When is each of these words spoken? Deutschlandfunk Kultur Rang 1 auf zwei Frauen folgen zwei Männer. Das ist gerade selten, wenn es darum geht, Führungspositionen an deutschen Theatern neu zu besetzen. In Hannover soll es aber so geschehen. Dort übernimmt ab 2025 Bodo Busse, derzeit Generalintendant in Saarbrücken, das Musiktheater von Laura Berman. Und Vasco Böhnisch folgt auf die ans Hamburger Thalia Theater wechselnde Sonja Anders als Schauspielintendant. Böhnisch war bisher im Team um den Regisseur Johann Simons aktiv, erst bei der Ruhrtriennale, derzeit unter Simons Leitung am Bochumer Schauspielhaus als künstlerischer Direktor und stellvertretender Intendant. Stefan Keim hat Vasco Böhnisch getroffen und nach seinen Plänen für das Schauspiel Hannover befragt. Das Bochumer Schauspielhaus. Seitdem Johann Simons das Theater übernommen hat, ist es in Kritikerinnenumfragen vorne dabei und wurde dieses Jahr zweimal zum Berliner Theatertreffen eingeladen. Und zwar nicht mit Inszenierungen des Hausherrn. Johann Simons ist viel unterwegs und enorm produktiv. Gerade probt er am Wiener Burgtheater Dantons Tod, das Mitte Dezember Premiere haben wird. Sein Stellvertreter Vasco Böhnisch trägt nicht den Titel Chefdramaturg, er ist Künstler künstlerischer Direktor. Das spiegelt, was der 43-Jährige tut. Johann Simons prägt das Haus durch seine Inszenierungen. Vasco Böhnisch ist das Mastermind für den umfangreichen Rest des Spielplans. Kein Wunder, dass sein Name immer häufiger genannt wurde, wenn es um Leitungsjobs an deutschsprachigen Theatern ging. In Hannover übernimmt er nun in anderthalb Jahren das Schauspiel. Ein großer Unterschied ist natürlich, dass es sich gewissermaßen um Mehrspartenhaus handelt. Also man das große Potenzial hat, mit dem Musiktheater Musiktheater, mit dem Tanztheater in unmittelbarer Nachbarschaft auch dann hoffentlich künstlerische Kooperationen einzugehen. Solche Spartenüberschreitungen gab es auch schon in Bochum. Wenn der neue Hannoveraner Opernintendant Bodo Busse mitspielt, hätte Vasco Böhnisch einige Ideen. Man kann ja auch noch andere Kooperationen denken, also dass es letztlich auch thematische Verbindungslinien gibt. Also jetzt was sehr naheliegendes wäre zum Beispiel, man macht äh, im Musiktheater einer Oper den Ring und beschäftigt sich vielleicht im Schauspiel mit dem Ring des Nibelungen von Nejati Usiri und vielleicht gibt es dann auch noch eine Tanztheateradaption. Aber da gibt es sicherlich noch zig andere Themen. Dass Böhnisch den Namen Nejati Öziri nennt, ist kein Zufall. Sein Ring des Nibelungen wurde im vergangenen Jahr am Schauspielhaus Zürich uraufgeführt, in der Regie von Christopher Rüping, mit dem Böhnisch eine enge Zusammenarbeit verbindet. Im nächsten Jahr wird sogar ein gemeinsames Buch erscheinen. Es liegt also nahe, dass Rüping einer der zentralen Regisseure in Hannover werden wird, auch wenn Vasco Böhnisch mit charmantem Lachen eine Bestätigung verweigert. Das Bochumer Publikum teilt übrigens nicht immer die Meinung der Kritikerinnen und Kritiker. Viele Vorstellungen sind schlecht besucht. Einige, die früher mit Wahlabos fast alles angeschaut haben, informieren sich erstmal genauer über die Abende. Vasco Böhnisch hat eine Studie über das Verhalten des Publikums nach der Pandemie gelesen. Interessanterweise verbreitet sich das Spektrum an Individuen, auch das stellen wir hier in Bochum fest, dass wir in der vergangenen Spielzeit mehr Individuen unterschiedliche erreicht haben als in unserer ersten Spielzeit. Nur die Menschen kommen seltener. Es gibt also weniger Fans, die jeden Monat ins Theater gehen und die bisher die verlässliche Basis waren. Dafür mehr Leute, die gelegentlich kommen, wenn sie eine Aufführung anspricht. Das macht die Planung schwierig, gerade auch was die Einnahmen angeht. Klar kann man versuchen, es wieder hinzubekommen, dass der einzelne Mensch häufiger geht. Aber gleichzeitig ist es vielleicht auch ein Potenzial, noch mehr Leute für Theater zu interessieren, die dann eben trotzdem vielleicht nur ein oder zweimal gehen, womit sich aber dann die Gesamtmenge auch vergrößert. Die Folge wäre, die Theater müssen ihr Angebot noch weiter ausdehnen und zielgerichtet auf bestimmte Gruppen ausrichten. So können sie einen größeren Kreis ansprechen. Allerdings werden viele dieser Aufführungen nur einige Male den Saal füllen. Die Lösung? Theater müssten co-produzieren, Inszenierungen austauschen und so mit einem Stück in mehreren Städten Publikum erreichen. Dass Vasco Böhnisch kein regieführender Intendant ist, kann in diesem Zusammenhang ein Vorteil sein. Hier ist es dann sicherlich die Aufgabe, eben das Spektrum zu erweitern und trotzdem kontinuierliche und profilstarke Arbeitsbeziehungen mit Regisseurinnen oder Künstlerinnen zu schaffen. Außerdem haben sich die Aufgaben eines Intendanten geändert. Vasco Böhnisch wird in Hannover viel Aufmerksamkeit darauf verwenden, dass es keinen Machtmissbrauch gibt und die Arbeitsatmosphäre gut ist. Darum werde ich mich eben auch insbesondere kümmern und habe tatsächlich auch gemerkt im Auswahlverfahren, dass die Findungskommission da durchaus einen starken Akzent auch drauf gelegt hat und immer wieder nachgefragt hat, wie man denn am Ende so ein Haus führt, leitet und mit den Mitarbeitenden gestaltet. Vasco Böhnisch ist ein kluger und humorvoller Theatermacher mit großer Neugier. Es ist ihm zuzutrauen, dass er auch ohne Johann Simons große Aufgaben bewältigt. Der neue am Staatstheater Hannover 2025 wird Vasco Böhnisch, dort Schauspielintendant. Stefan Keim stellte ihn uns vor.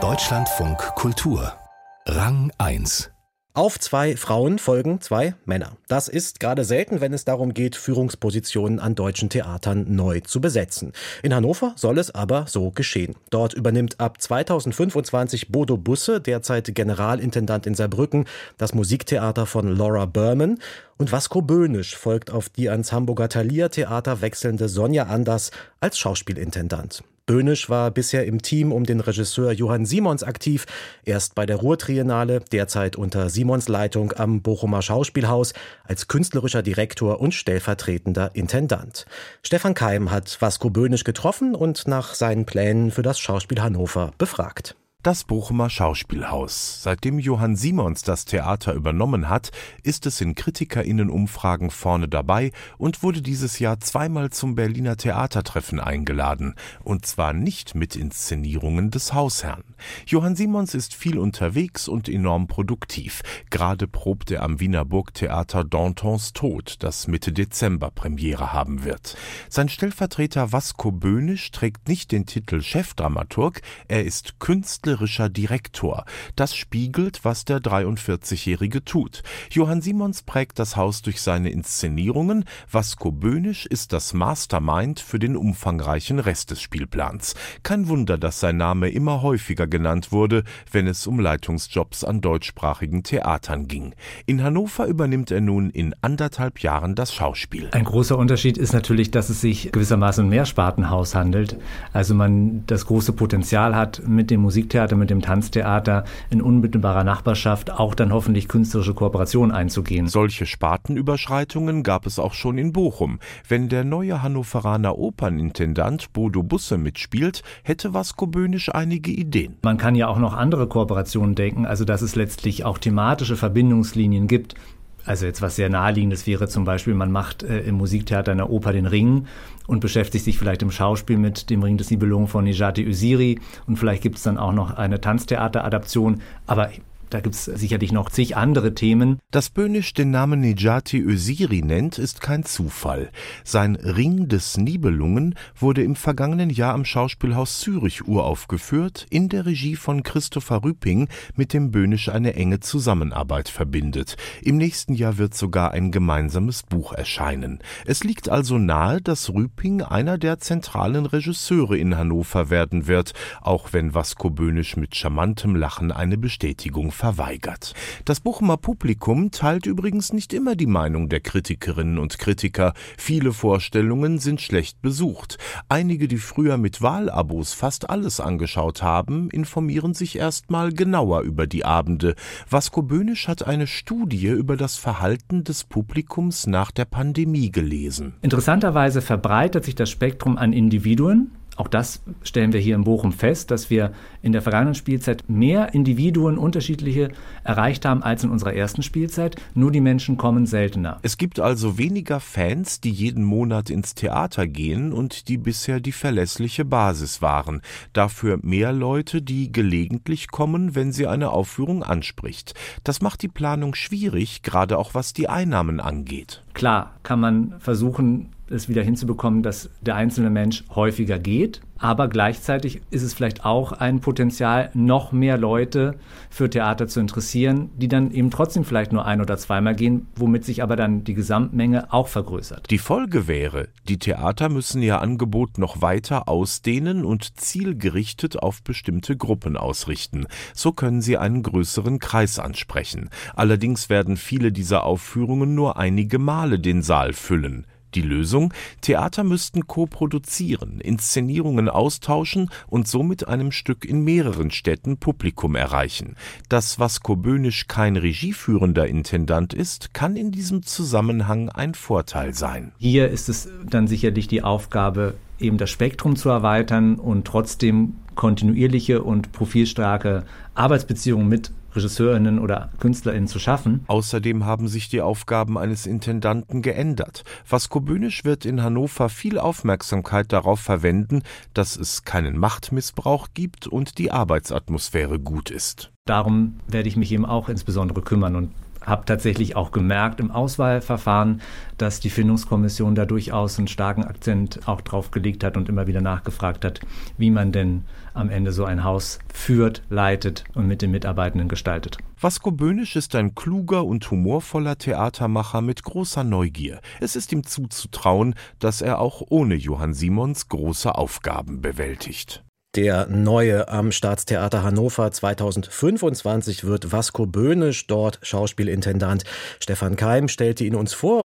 Deutschlandfunk 0.00 0.78
Kultur 0.94 1.52
Rang 2.06 2.52
1 2.56 3.10
auf 3.54 3.80
zwei 3.80 4.16
Frauen 4.16 4.60
folgen 4.60 5.00
zwei 5.00 5.34
Männer. 5.44 5.72
Das 5.88 6.06
ist 6.06 6.38
gerade 6.38 6.64
selten, 6.64 7.00
wenn 7.00 7.12
es 7.12 7.24
darum 7.24 7.54
geht, 7.54 7.74
Führungspositionen 7.74 8.78
an 8.78 8.94
deutschen 8.94 9.30
Theatern 9.30 9.96
neu 9.96 10.20
zu 10.20 10.40
besetzen. 10.40 10.92
In 11.24 11.34
Hannover 11.34 11.72
soll 11.74 11.98
es 11.98 12.14
aber 12.14 12.46
so 12.46 12.70
geschehen. 12.70 13.16
Dort 13.30 13.54
übernimmt 13.54 13.98
ab 13.98 14.22
2025 14.22 15.50
Bodo 15.50 15.76
Busse, 15.76 16.20
derzeit 16.20 16.72
Generalintendant 16.72 17.66
in 17.66 17.74
Saarbrücken, 17.74 18.26
das 18.58 18.74
Musiktheater 18.74 19.44
von 19.44 19.74
Laura 19.74 20.06
Berman. 20.06 20.60
Und 20.96 21.10
Vasco 21.10 21.42
Böhnisch 21.42 21.96
folgt 21.96 22.30
auf 22.30 22.48
die 22.48 22.70
ans 22.70 22.92
Hamburger 22.92 23.28
Thalia 23.28 23.70
Theater 23.70 24.20
wechselnde 24.20 24.68
Sonja 24.68 25.06
Anders 25.06 25.50
als 25.80 25.98
Schauspielintendant. 25.98 27.02
Böhnisch 27.28 27.68
war 27.68 27.90
bisher 27.90 28.24
im 28.24 28.40
Team 28.40 28.72
um 28.72 28.84
den 28.84 29.00
Regisseur 29.00 29.52
Johann 29.52 29.84
Simons 29.84 30.22
aktiv, 30.22 30.64
erst 31.04 31.34
bei 31.34 31.44
der 31.44 31.56
Ruhrtriennale, 31.56 32.40
derzeit 32.40 32.96
unter 32.96 33.28
Simons 33.28 33.68
Leitung 33.68 34.14
am 34.14 34.40
Bochumer 34.40 34.80
Schauspielhaus 34.80 35.52
als 35.84 36.08
künstlerischer 36.08 36.62
Direktor 36.62 37.20
und 37.20 37.34
stellvertretender 37.34 38.30
Intendant. 38.32 39.04
Stefan 39.42 39.74
Keim 39.74 40.10
hat 40.10 40.38
Vasco 40.40 40.70
Böhnisch 40.70 41.04
getroffen 41.04 41.54
und 41.54 41.86
nach 41.86 42.14
seinen 42.14 42.46
Plänen 42.46 42.90
für 42.90 43.02
das 43.02 43.20
Schauspiel 43.20 43.60
Hannover 43.60 44.12
befragt. 44.16 44.74
Das 45.08 45.24
Bochumer 45.24 45.70
Schauspielhaus. 45.70 46.82
Seitdem 46.82 47.18
Johann 47.18 47.56
Simons 47.56 48.02
das 48.02 48.26
Theater 48.26 48.74
übernommen 48.74 49.30
hat, 49.30 49.52
ist 49.82 50.04
es 50.04 50.20
in 50.20 50.34
Kritikerinnenumfragen 50.34 51.70
vorne 51.70 52.08
dabei 52.08 52.52
und 52.76 53.02
wurde 53.02 53.22
dieses 53.22 53.58
Jahr 53.58 53.80
zweimal 53.80 54.28
zum 54.28 54.54
Berliner 54.54 54.98
Theatertreffen 54.98 55.80
eingeladen. 55.80 56.56
Und 56.84 57.06
zwar 57.06 57.32
nicht 57.32 57.74
mit 57.74 57.96
Inszenierungen 57.96 58.90
des 58.90 59.14
Hausherrn. 59.14 59.64
Johann 60.04 60.36
Simons 60.36 60.74
ist 60.74 60.94
viel 60.94 61.16
unterwegs 61.16 61.88
und 61.88 62.10
enorm 62.10 62.46
produktiv. 62.46 63.22
Gerade 63.48 63.88
probt 63.88 64.30
er 64.30 64.42
am 64.42 64.60
Wiener 64.60 64.84
Burgtheater 64.84 65.64
Dantons 65.64 66.34
Tod, 66.34 66.76
das 66.80 67.08
Mitte 67.08 67.32
Dezember 67.32 67.90
Premiere 67.90 68.52
haben 68.52 68.84
wird. 68.84 69.16
Sein 69.48 69.70
Stellvertreter 69.70 70.52
Vasco 70.52 70.92
Böhnisch 70.92 71.50
trägt 71.50 71.88
nicht 71.88 72.12
den 72.12 72.26
Titel 72.26 72.60
Chefdramaturg, 72.60 73.62
er 73.86 74.04
ist 74.04 74.38
Künstler 74.38 74.97
künstlerischer 74.98 75.28
Direktor. 75.28 76.04
Das 76.36 76.54
spiegelt, 76.54 77.24
was 77.24 77.44
der 77.44 77.58
43-Jährige 77.60 78.84
tut. 78.84 79.22
Johann 79.50 79.80
Simons 79.80 80.22
prägt 80.22 80.58
das 80.58 80.76
Haus 80.76 81.02
durch 81.02 81.22
seine 81.22 81.50
Inszenierungen. 81.50 82.44
Vasco 82.70 83.12
Böhnisch 83.12 83.66
ist 83.66 83.92
das 83.92 84.12
Mastermind 84.12 85.00
für 85.00 85.18
den 85.18 85.36
umfangreichen 85.36 86.18
Rest 86.18 86.50
des 86.50 86.60
Spielplans. 86.60 87.34
Kein 87.62 87.88
Wunder, 87.88 88.18
dass 88.18 88.40
sein 88.40 88.56
Name 88.56 88.90
immer 88.90 89.22
häufiger 89.22 89.66
genannt 89.66 90.12
wurde, 90.12 90.42
wenn 90.72 90.86
es 90.86 91.06
um 91.06 91.20
Leitungsjobs 91.20 92.04
an 92.04 92.20
deutschsprachigen 92.20 93.02
Theatern 93.02 93.68
ging. 93.68 93.94
In 94.26 94.42
Hannover 94.42 94.86
übernimmt 94.86 95.30
er 95.30 95.40
nun 95.40 95.70
in 95.70 95.94
anderthalb 96.02 96.60
Jahren 96.60 96.94
das 96.94 97.14
Schauspiel. 97.14 97.68
Ein 97.72 97.84
großer 97.84 98.18
Unterschied 98.18 98.58
ist 98.58 98.72
natürlich, 98.72 99.10
dass 99.10 99.30
es 99.30 99.40
sich 99.40 99.70
gewissermaßen 99.70 100.24
um 100.24 100.30
Mehrspartenhaus 100.30 101.14
handelt. 101.14 101.56
Also 101.92 102.14
man 102.14 102.64
das 102.66 102.86
große 102.86 103.12
Potenzial 103.12 103.76
hat, 103.76 104.02
mit 104.06 104.30
dem 104.30 104.40
Musiktheater 104.40 104.77
Musiktheater, 104.78 104.96
mit 104.96 105.10
dem 105.10 105.22
Tanztheater 105.22 106.04
in 106.30 106.40
unmittelbarer 106.40 107.02
Nachbarschaft 107.02 107.70
auch 107.70 107.94
dann 107.96 108.12
hoffentlich 108.12 108.46
künstlerische 108.46 108.94
Kooperationen 108.94 109.50
einzugehen. 109.50 110.06
Solche 110.06 110.46
Spartenüberschreitungen 110.46 111.82
gab 111.82 112.06
es 112.06 112.18
auch 112.20 112.32
schon 112.32 112.58
in 112.58 112.72
Bochum. 112.72 113.18
Wenn 113.48 113.68
der 113.68 113.82
neue 113.82 114.22
Hannoveraner 114.22 114.96
Opernintendant 114.96 116.12
Bodo 116.12 116.44
Busse 116.44 116.78
mitspielt, 116.78 117.42
hätte 117.64 117.92
Vasco 117.92 118.26
Böhnisch 118.26 118.72
einige 118.72 119.10
Ideen. 119.10 119.56
Man 119.62 119.78
kann 119.78 119.96
ja 119.96 120.06
auch 120.06 120.18
noch 120.18 120.34
andere 120.34 120.68
Kooperationen 120.68 121.34
denken, 121.34 121.66
also 121.66 121.84
dass 121.84 122.02
es 122.02 122.14
letztlich 122.14 122.64
auch 122.64 122.78
thematische 122.78 123.36
Verbindungslinien 123.36 124.28
gibt. 124.28 124.54
Also 125.08 125.24
jetzt 125.24 125.40
was 125.40 125.56
sehr 125.56 125.70
naheliegendes 125.70 126.26
wäre 126.26 126.48
zum 126.48 126.66
Beispiel, 126.66 126.92
man 126.92 127.10
macht 127.10 127.42
äh, 127.42 127.60
im 127.60 127.76
Musiktheater 127.76 128.30
einer 128.30 128.50
Oper 128.50 128.74
den 128.74 128.84
Ring 128.84 129.26
und 129.66 129.80
beschäftigt 129.80 130.22
sich 130.22 130.38
vielleicht 130.38 130.60
im 130.60 130.70
Schauspiel 130.70 131.16
mit 131.16 131.48
dem 131.48 131.62
Ring 131.62 131.78
des 131.78 131.90
Nibelungen 131.90 132.28
von 132.28 132.44
Nejati 132.44 132.86
Usiri 132.86 133.40
und 133.66 133.78
vielleicht 133.78 134.02
gibt 134.02 134.18
es 134.18 134.24
dann 134.24 134.36
auch 134.36 134.52
noch 134.52 134.76
eine 134.76 135.00
Tanztheateradaption. 135.00 136.20
Aber 136.46 136.68
da 137.10 137.20
gibt 137.20 137.34
es 137.34 137.44
sicherlich 137.44 137.92
noch 137.92 138.10
zig 138.10 138.36
andere 138.36 138.74
Themen. 138.74 139.18
Dass 139.30 139.50
Böhnisch 139.50 139.94
den 139.94 140.10
Namen 140.10 140.40
Nejati 140.40 141.00
Öziri 141.00 141.62
nennt, 141.62 141.98
ist 141.98 142.20
kein 142.20 142.44
Zufall. 142.44 143.10
Sein 143.44 143.76
Ring 143.76 144.28
des 144.28 144.56
Nibelungen 144.56 145.34
wurde 145.56 145.82
im 145.82 145.96
vergangenen 145.96 146.50
Jahr 146.50 146.74
am 146.74 146.84
Schauspielhaus 146.84 147.60
Zürich 147.60 148.06
uraufgeführt, 148.06 149.06
in 149.10 149.28
der 149.28 149.46
Regie 149.46 149.76
von 149.76 150.02
Christopher 150.02 150.62
Rüping, 150.64 151.08
mit 151.34 151.52
dem 151.52 151.70
Böhnisch 151.70 152.08
eine 152.08 152.34
enge 152.34 152.60
Zusammenarbeit 152.60 153.48
verbindet. 153.48 154.16
Im 154.42 154.56
nächsten 154.56 154.94
Jahr 154.94 155.18
wird 155.18 155.34
sogar 155.34 155.72
ein 155.72 155.90
gemeinsames 155.90 156.62
Buch 156.62 156.92
erscheinen. 156.92 157.60
Es 157.86 158.04
liegt 158.04 158.28
also 158.28 158.58
nahe, 158.58 159.00
dass 159.00 159.32
Rüping 159.32 159.82
einer 159.82 160.18
der 160.18 160.38
zentralen 160.38 161.06
Regisseure 161.06 161.76
in 161.76 161.96
Hannover 161.96 162.50
werden 162.50 162.86
wird, 162.86 163.12
auch 163.40 163.72
wenn 163.72 163.94
Vasco 163.94 164.30
Böhnisch 164.30 164.76
mit 164.76 164.94
charmantem 164.94 165.56
Lachen 165.56 165.92
eine 165.92 166.18
Bestätigung 166.18 166.90
verweigert. 166.98 167.74
Das 168.04 168.20
Bochumer 168.20 168.56
Publikum 168.56 169.30
teilt 169.30 169.66
übrigens 169.66 170.12
nicht 170.12 170.34
immer 170.34 170.56
die 170.56 170.66
Meinung 170.66 171.08
der 171.08 171.20
Kritikerinnen 171.20 171.96
und 171.96 172.18
Kritiker. 172.18 172.74
Viele 172.98 173.32
Vorstellungen 173.32 174.18
sind 174.18 174.40
schlecht 174.40 174.82
besucht. 174.82 175.38
Einige, 175.68 176.08
die 176.08 176.18
früher 176.18 176.58
mit 176.58 176.82
Wahlabos 176.82 177.54
fast 177.54 177.88
alles 177.88 178.18
angeschaut 178.18 178.82
haben, 178.82 179.30
informieren 179.30 179.94
sich 179.94 180.16
erstmal 180.16 180.72
genauer 180.72 181.22
über 181.22 181.46
die 181.46 181.64
Abende. 181.64 182.16
Vasco 182.50 182.82
Böhnisch 182.82 183.28
hat 183.28 183.46
eine 183.46 183.68
Studie 183.68 184.26
über 184.26 184.56
das 184.56 184.76
Verhalten 184.76 185.44
des 185.44 185.64
Publikums 185.64 186.48
nach 186.48 186.72
der 186.72 186.84
Pandemie 186.84 187.52
gelesen. 187.52 188.14
Interessanterweise 188.22 189.02
verbreitet 189.02 189.64
sich 189.64 189.76
das 189.76 189.88
Spektrum 189.88 190.36
an 190.36 190.52
Individuen, 190.52 191.30
auch 191.58 191.66
das 191.66 192.02
stellen 192.22 192.52
wir 192.52 192.60
hier 192.60 192.76
in 192.76 192.84
Bochum 192.84 193.12
fest, 193.12 193.50
dass 193.50 193.68
wir 193.68 193.92
in 194.22 194.30
der 194.30 194.42
vergangenen 194.42 194.76
Spielzeit 194.76 195.24
mehr 195.28 195.74
Individuen 195.74 196.38
unterschiedliche 196.38 197.10
erreicht 197.42 197.84
haben 197.84 198.04
als 198.04 198.22
in 198.22 198.30
unserer 198.30 198.54
ersten 198.54 198.84
Spielzeit. 198.84 199.34
Nur 199.54 199.72
die 199.72 199.80
Menschen 199.80 200.16
kommen 200.16 200.46
seltener. 200.46 201.00
Es 201.02 201.18
gibt 201.18 201.40
also 201.40 201.76
weniger 201.76 202.20
Fans, 202.20 202.80
die 202.80 202.92
jeden 202.92 203.24
Monat 203.24 203.70
ins 203.70 203.96
Theater 203.96 204.46
gehen 204.46 204.92
und 204.92 205.26
die 205.26 205.36
bisher 205.36 205.80
die 205.80 205.90
verlässliche 205.90 206.64
Basis 206.64 207.22
waren. 207.22 207.60
Dafür 207.92 208.38
mehr 208.40 208.72
Leute, 208.72 209.20
die 209.20 209.50
gelegentlich 209.50 210.28
kommen, 210.28 210.76
wenn 210.76 210.92
sie 210.92 211.08
eine 211.08 211.30
Aufführung 211.30 211.82
anspricht. 211.82 212.54
Das 212.84 213.02
macht 213.02 213.22
die 213.22 213.28
Planung 213.28 213.74
schwierig, 213.74 214.42
gerade 214.42 214.78
auch 214.78 214.94
was 214.94 215.12
die 215.12 215.28
Einnahmen 215.28 215.80
angeht. 215.80 216.44
Klar 216.54 216.94
kann 217.02 217.18
man 217.18 217.54
versuchen, 217.58 218.30
es 218.50 218.68
wieder 218.68 218.82
hinzubekommen, 218.82 219.42
dass 219.42 219.70
der 219.80 219.96
einzelne 219.96 220.30
Mensch 220.30 220.64
häufiger 220.74 221.18
geht. 221.18 221.60
Aber 221.78 222.08
gleichzeitig 222.08 222.80
ist 222.90 223.02
es 223.02 223.14
vielleicht 223.14 223.44
auch 223.44 223.70
ein 223.70 224.00
Potenzial, 224.00 224.70
noch 224.74 225.12
mehr 225.12 225.38
Leute 225.38 225.94
für 226.28 226.50
Theater 226.50 226.88
zu 226.88 226.98
interessieren, 226.98 227.70
die 227.76 227.86
dann 227.86 228.10
eben 228.10 228.30
trotzdem 228.30 228.64
vielleicht 228.64 228.92
nur 228.92 229.04
ein 229.04 229.20
oder 229.20 229.36
zweimal 229.38 229.76
gehen, 229.76 230.08
womit 230.16 230.44
sich 230.44 230.62
aber 230.62 230.74
dann 230.74 231.04
die 231.04 231.14
Gesamtmenge 231.14 231.92
auch 231.92 232.08
vergrößert. 232.08 232.68
Die 232.70 232.78
Folge 232.78 233.28
wäre, 233.28 233.68
die 233.88 233.98
Theater 233.98 234.48
müssen 234.48 234.82
ihr 234.82 235.00
Angebot 235.00 235.58
noch 235.58 235.80
weiter 235.80 236.28
ausdehnen 236.28 237.04
und 237.04 237.38
zielgerichtet 237.38 238.42
auf 238.42 238.62
bestimmte 238.64 239.16
Gruppen 239.16 239.56
ausrichten. 239.56 240.26
So 240.54 240.72
können 240.72 241.00
sie 241.00 241.16
einen 241.16 241.44
größeren 241.44 242.00
Kreis 242.00 242.40
ansprechen. 242.40 243.08
Allerdings 243.36 243.88
werden 243.88 244.16
viele 244.16 244.50
dieser 244.50 244.82
Aufführungen 244.82 245.54
nur 245.54 245.76
einige 245.76 246.18
Male 246.18 246.58
den 246.58 246.82
Saal 246.82 247.12
füllen. 247.12 247.66
Die 247.94 248.02
Lösung? 248.02 248.52
Theater 248.80 249.24
müssten 249.24 249.66
co-produzieren, 249.66 250.80
Inszenierungen 250.80 251.68
austauschen 251.68 252.50
und 252.66 252.86
so 252.88 253.02
mit 253.02 253.28
einem 253.28 253.52
Stück 253.52 253.84
in 253.84 254.02
mehreren 254.02 254.50
Städten 254.50 254.98
Publikum 254.98 255.54
erreichen. 255.54 256.16
Dass 256.48 256.78
Vasco 256.78 257.16
Böhnisch 257.16 257.66
kein 257.68 257.96
regieführender 257.96 258.86
Intendant 258.86 259.54
ist, 259.54 259.94
kann 259.94 260.16
in 260.16 260.30
diesem 260.30 260.62
Zusammenhang 260.62 261.48
ein 261.48 261.74
Vorteil 261.74 262.34
sein. 262.34 262.72
Hier 262.78 263.08
ist 263.08 263.28
es 263.28 263.48
dann 263.68 263.86
sicherlich 263.86 264.28
die 264.28 264.42
Aufgabe, 264.42 265.14
eben 265.38 265.58
das 265.58 265.70
Spektrum 265.70 266.16
zu 266.16 266.28
erweitern 266.28 266.96
und 266.96 267.26
trotzdem 267.26 267.94
kontinuierliche 268.14 269.02
und 269.02 269.32
profilstarke 269.32 270.24
Arbeitsbeziehungen 270.54 271.28
mit 271.28 271.52
Regisseurinnen 271.74 272.38
oder 272.38 272.70
Künstlerinnen 272.78 273.28
zu 273.28 273.38
schaffen. 273.38 273.84
Außerdem 273.86 274.44
haben 274.44 274.68
sich 274.68 274.88
die 274.88 275.00
Aufgaben 275.00 275.58
eines 275.58 275.86
Intendanten 275.86 276.62
geändert. 276.62 277.24
Vasco 277.48 277.80
Böhnisch 277.80 278.24
wird 278.24 278.44
in 278.44 278.62
Hannover 278.62 279.08
viel 279.08 279.38
Aufmerksamkeit 279.38 280.32
darauf 280.32 280.60
verwenden, 280.60 281.22
dass 281.54 281.76
es 281.76 282.04
keinen 282.04 282.38
Machtmissbrauch 282.38 283.28
gibt 283.34 283.66
und 283.66 283.98
die 283.98 284.10
Arbeitsatmosphäre 284.10 285.18
gut 285.18 285.50
ist. 285.50 285.90
Darum 286.04 286.60
werde 286.66 286.88
ich 286.88 286.96
mich 286.96 287.12
eben 287.12 287.26
auch 287.26 287.48
insbesondere 287.48 288.00
kümmern 288.00 288.34
und 288.34 288.52
habe 288.88 289.04
tatsächlich 289.04 289.56
auch 289.56 289.72
gemerkt 289.72 290.20
im 290.20 290.30
Auswahlverfahren, 290.30 291.40
dass 291.76 292.00
die 292.00 292.10
Findungskommission 292.10 292.94
da 292.94 293.04
durchaus 293.04 293.58
einen 293.58 293.68
starken 293.68 294.04
Akzent 294.04 294.60
auch 294.66 294.80
drauf 294.80 295.10
gelegt 295.10 295.44
hat 295.44 295.56
und 295.56 295.68
immer 295.68 295.86
wieder 295.86 296.00
nachgefragt 296.00 296.64
hat, 296.64 296.80
wie 297.16 297.30
man 297.30 297.52
denn 297.52 297.84
am 298.14 298.30
Ende 298.30 298.52
so 298.52 298.64
ein 298.64 298.84
Haus 298.84 299.18
führt, 299.32 299.82
leitet 299.90 300.44
und 300.54 300.66
mit 300.66 300.82
den 300.82 300.90
Mitarbeitenden 300.90 301.48
gestaltet. 301.48 301.98
Vasco 302.20 302.50
Böhnisch 302.50 302.96
ist 302.96 303.14
ein 303.14 303.34
kluger 303.34 303.84
und 303.84 304.10
humorvoller 304.10 304.76
Theatermacher 304.76 305.60
mit 305.60 305.84
großer 305.84 306.24
Neugier. 306.24 306.80
Es 307.00 307.14
ist 307.14 307.32
ihm 307.32 307.44
zuzutrauen, 307.44 308.34
dass 308.58 308.82
er 308.82 308.98
auch 308.98 309.22
ohne 309.28 309.54
Johann 309.54 309.94
Simons 309.94 310.48
große 310.48 310.94
Aufgaben 310.94 311.60
bewältigt. 311.60 312.42
Der 312.76 313.06
neue 313.06 313.68
am 313.68 313.92
Staatstheater 313.92 314.62
Hannover 314.62 315.10
2025 315.10 316.64
wird 316.64 316.92
Vasco 316.92 317.26
Böhnisch, 317.26 317.86
dort 317.86 318.18
Schauspielintendant. 318.22 319.24
Stefan 319.58 319.96
Keim 319.96 320.28
stellte 320.28 320.64
ihn 320.64 320.74
uns 320.74 320.92
vor. 320.92 321.22